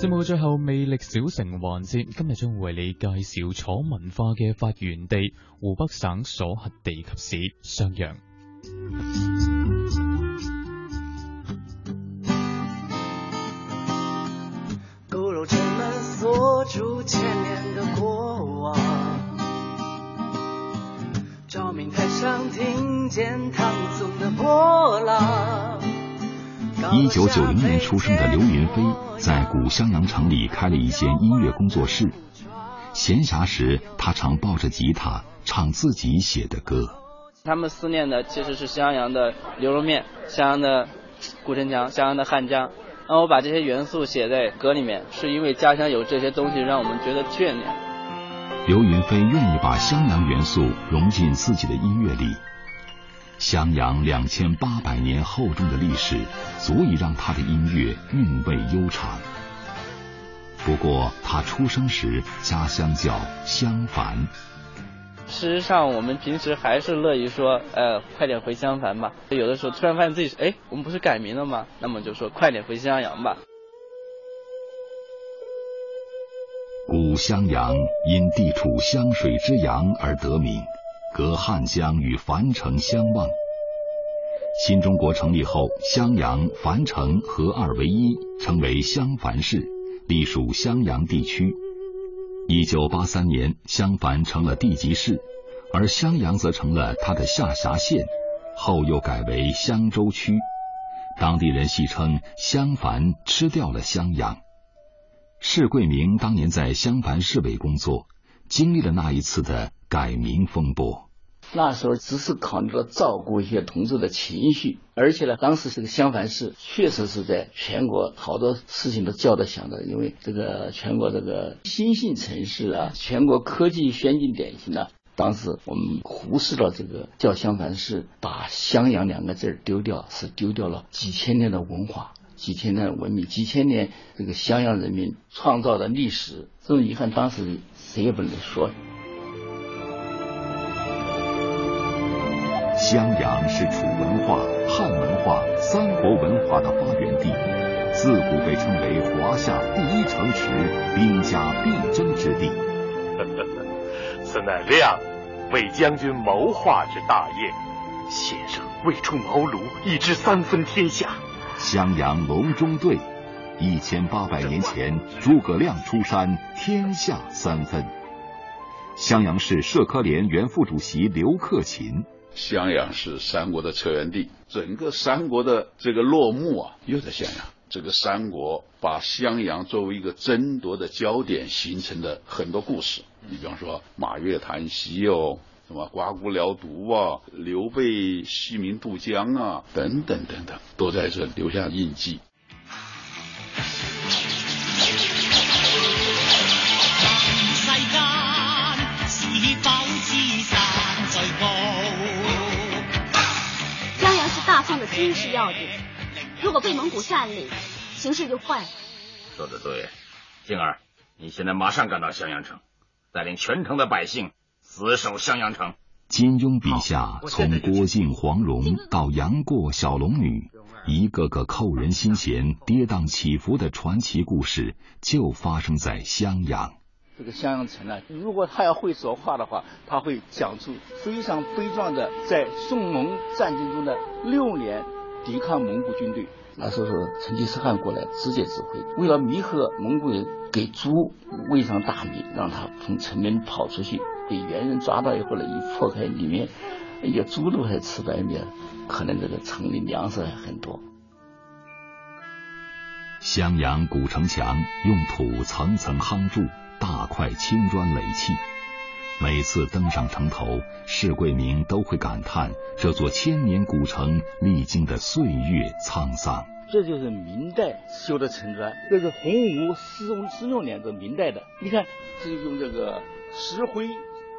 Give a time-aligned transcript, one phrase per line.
[0.00, 8.16] 节目最后魅力小城环节，今日将会为你介绍楚文化嘅发源地湖北省所辖地级市襄阳。
[26.92, 28.82] 一九九零年出生的刘云飞，
[29.16, 32.10] 在古襄阳城里开了一间音乐工作室。
[32.92, 36.82] 闲暇时，他常抱着吉他唱自己写的歌。
[37.44, 40.88] 他们思念的其实是襄阳的牛肉面、襄阳的
[41.44, 42.70] 古城墙、襄阳的汉江。
[43.08, 47.64] 那我把这些元素写在歌里面，是因为家乡有这些东西，让我们觉得眷恋。
[48.66, 52.34] 刘云飞愿意把襄阳元素融进自己的音乐里。
[53.40, 56.18] 襄阳两千八百年厚重的历史，
[56.58, 59.18] 足以让他的音乐韵味悠长。
[60.58, 64.28] 不过，他出生时家乡叫襄樊。
[65.26, 69.10] 事实上，我们平时还是乐于说，呃，快点回襄樊吧。
[69.30, 71.66] 有的时候突然发现自己，哎，我们不是改名了吗？
[71.80, 73.38] 那么就说快点回襄阳吧。
[76.86, 77.74] 古襄阳
[78.06, 80.62] 因地处湘水之阳而得名。
[81.12, 83.26] 隔汉江与樊城相望。
[84.64, 89.66] 新中国成立后，襄阳、樊城合二为一，成为襄樊市，
[90.06, 91.52] 隶属襄阳地区。
[92.48, 95.20] 1983年，襄樊成了地级市，
[95.72, 98.06] 而襄阳则成了它的下辖县，
[98.56, 100.38] 后又改为襄州区。
[101.20, 104.38] 当地人戏称襄樊吃掉了襄阳。
[105.40, 108.06] 释桂明当年在襄樊市委工作。
[108.50, 111.08] 经历了那一次的改名风波，
[111.54, 124.88] 那时候只是考虑到照顾一些同志的情绪，而且呢，当时这个襄樊市确实是在全国好多事情都叫得响的，因为这个全国这个新兴城市啊，全国科技先进典型呢。
[125.14, 137.60] 当时我们忽视了这个叫襄樊市，把襄阳两个字丢掉，是丢掉了几千年的文化、几千年的文明、几千年这个襄阳人民创造的历史，这种遗憾当时。
[137.92, 138.70] 谁也不能说。
[142.78, 144.36] 襄阳是楚文化、
[144.68, 147.28] 汉文化、三国文化的发源地，
[147.92, 150.48] 自古被称为华夏第一城池、
[150.94, 152.52] 兵家必争之地。
[154.24, 154.96] 此乃亮
[155.52, 157.50] 为将军谋划之大业，
[158.08, 161.08] 先生未出茅庐已知三分天下。
[161.58, 162.96] 襄阳隆中队。
[163.62, 167.84] 一千八百年前，诸葛亮出山，天下三分。
[168.96, 172.02] 襄阳市社科联原副主席刘克勤：
[172.34, 177.44] 襄阳是三国的策源地，整个三国的这个落幕啊，又在襄阳。
[177.68, 183.02] 这个三国把襄阳作为一个争夺的焦点，形成的很多故事。
[183.28, 185.38] 你比方说马月檀溪哦，
[185.68, 192.20] 什么刮骨疗毒啊，刘备西民渡江啊，等等等等，都在这留下印记。
[204.70, 205.66] 上的军事要地，
[206.44, 207.44] 如果被蒙古占领，
[207.96, 208.60] 形势就坏。
[208.62, 208.68] 了。
[209.36, 209.88] 说的对，
[210.44, 210.78] 静儿，
[211.18, 212.60] 你现在马上赶到襄阳城，
[213.12, 215.74] 带领全城的百姓死守襄阳城。
[216.06, 220.48] 金庸笔下，从郭靖、黄蓉到杨过、小龙女，
[220.86, 226.79] 一个个扣人心弦、跌宕起伏的传奇故事，就发生在襄阳。
[227.20, 230.72] 这个襄阳城呢，如果他要会说话的话，他会讲出
[231.04, 233.94] 非常悲壮的，在宋蒙战争中的
[234.24, 234.82] 六年
[235.26, 236.26] 抵抗蒙古军队。
[236.56, 236.92] 那时候是
[237.28, 241.12] 成吉思汗过来直接指挥，为了弥合蒙古人，给猪
[241.50, 244.00] 喂上大米，让他从城门跑出去，
[244.30, 246.48] 被猿人抓到以后呢，一破开里面，
[247.02, 248.38] 哎呀，猪都还吃白米，
[248.88, 250.80] 可能这个城里粮食还很多。
[253.20, 254.56] 襄阳古城墙
[254.86, 255.04] 用
[255.36, 256.40] 土层层夯筑。
[256.80, 258.32] 大块青砖垒砌，
[259.20, 266.46] 每次登上城头，释贵明都会感叹这座千年古城历经的岁月沧桑。
[266.72, 271.42] 这就是明代修的城砖，这是洪武四四六年，这明代的。
[271.60, 271.84] 你看，
[272.24, 273.02] 这是用这个
[273.34, 273.86] 石灰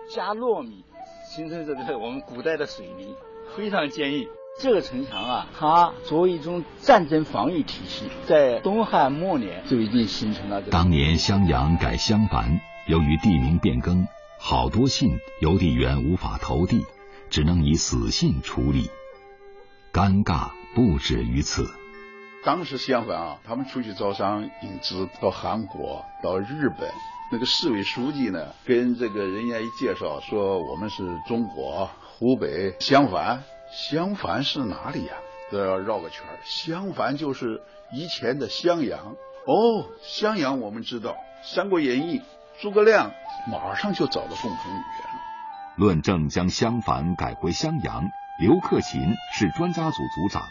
[0.10, 0.84] 加糯米
[1.30, 3.16] 形成这个我们古代的水泥，
[3.56, 4.28] 非常坚硬。
[4.62, 10.62] 这个城墙啊，它作为一种战争防御体系，在东汉末年就已经形成了。
[10.62, 14.08] 当年襄阳改襄樊，由于地名变更，
[14.40, 16.86] 好多信邮递员无法投递，
[17.31, 18.92] 只能以死信处理。
[19.92, 21.66] 尴尬不止于此。
[22.46, 26.88] 当时襄樊啊，他们出去招商引资到韩国、到日本，
[27.31, 33.42] 那个市委书记呢，跟这个人家一介绍说，我们是中国湖北襄樊。
[33.72, 35.14] 襄樊是哪里呀？
[35.50, 36.24] 都要绕个圈。
[36.44, 37.62] 襄樊就是
[37.94, 39.16] 以前的襄阳。
[39.46, 41.12] 哦，襄阳我们知道，
[41.44, 42.20] 《三国演义》
[42.62, 43.12] 诸葛亮
[43.50, 45.22] 马上就找到共同语言了。
[45.78, 48.04] 论证将襄樊改回襄阳，
[48.42, 49.00] 刘克勤
[49.34, 50.44] 是专家组组长，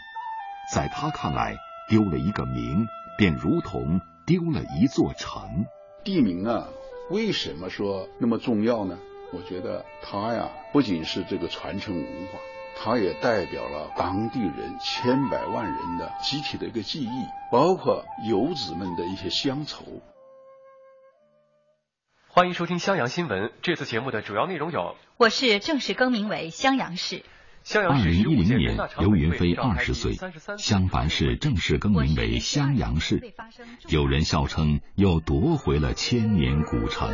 [0.73, 1.53] 在他看来，
[1.89, 2.87] 丢了一个名，
[3.19, 5.65] 便如同丢了一座城。
[6.03, 6.69] 地名啊，
[7.11, 8.97] 为什么说那么重要呢？
[9.31, 12.03] 我觉得它呀，不仅是这个传承文
[12.33, 12.39] 化。
[12.75, 19.83] 它也代表了当地人千百万人的集体的一个记忆，包括游子们的一些乡愁。
[22.27, 23.51] 欢迎收听襄阳新闻。
[23.61, 27.23] 这次节目的主要内容有：我市正式更名为襄阳市。
[27.63, 28.05] 襄阳市。
[28.07, 30.13] 二零一零年，刘云飞二十岁，
[30.57, 33.33] 襄樊市正式更名为襄阳市，
[33.89, 37.09] 有人笑称又夺回了千年古城。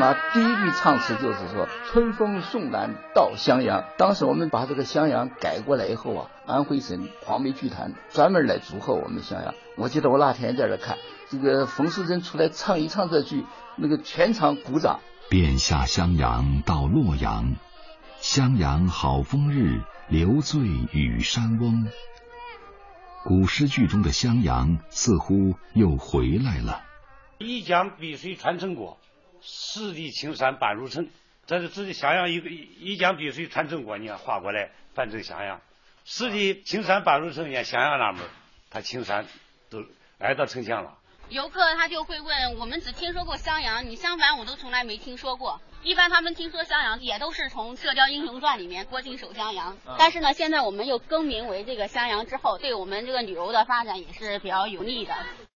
[0.00, 9.52] 那第一句唱词就是说：“春风送暖到襄阳。”当时我们把这个襄阳改过来以后啊，安徽省黄梅剧团专门来祝贺我们襄阳。
[9.76, 10.96] 我记得我那天在这看，
[11.28, 13.44] 这个冯素珍出来唱一唱这句，
[13.76, 15.00] 那个全场鼓掌。
[15.28, 17.56] 便下襄阳到洛阳，
[18.20, 20.62] 襄阳好风日，留醉
[20.94, 21.86] 与山翁。
[23.24, 26.80] 古诗句中的襄阳似乎又回来了。
[27.36, 28.96] 一江碧水传承国，
[29.42, 31.08] 十里青山半入城，
[31.46, 35.60] 这是自己襄阳一个一江碧水穿中过，你看划过来，半城襄阳。
[36.04, 38.22] 十里青山半入城，你看襄阳那门
[38.70, 39.26] 它青山
[39.70, 39.82] 都
[40.18, 40.96] 挨到城墙了。
[41.28, 45.60] 游客他就会问，我们只听说过襄阳，你襄樊我都从来没听说过。
[45.84, 49.78] 一般他们听说襄阳，也都是从《射雕英雄传》里面郭靖守襄阳。
[49.96, 55.14] 但是呢，现在我们又更名为这个襄阳之后，对我们这个旅游的发展也是比较有利的。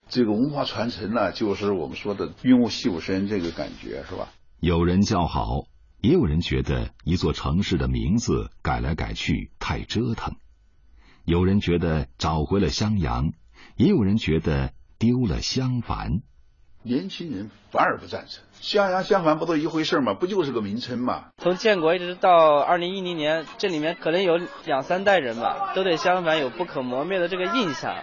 [0.08, 4.28] 这个文化传承呢，就是我们说的“云雾细无声”这个感觉，是吧？
[4.60, 5.64] 有人叫好，
[6.00, 10.36] 也有人觉得一座城市的名字改来改去太折腾。
[11.24, 13.30] 有人觉得找回了襄阳，
[13.76, 16.20] 也有人觉得丢了襄樊。
[16.82, 20.12] 年轻人反而不赞成，襄阳、襄樊不都一回事吗？
[20.12, 21.28] 不就是个名称吗？
[21.42, 24.36] 从建国一直到二零一零年，这里面可能有
[24.66, 27.96] 两三代人吧，都对襄樊有不可磨灭的这个印象。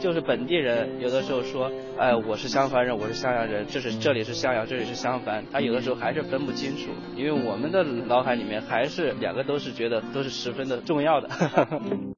[0.00, 11.28] 就是本地人，有的时候说，哎，我是襄樊人，我是襄阳人，这是这里是襄阳，这里是襄樊，他有的时候还是分不清楚，因为我们的脑海里面还是两个都是觉得都是十分的重要的。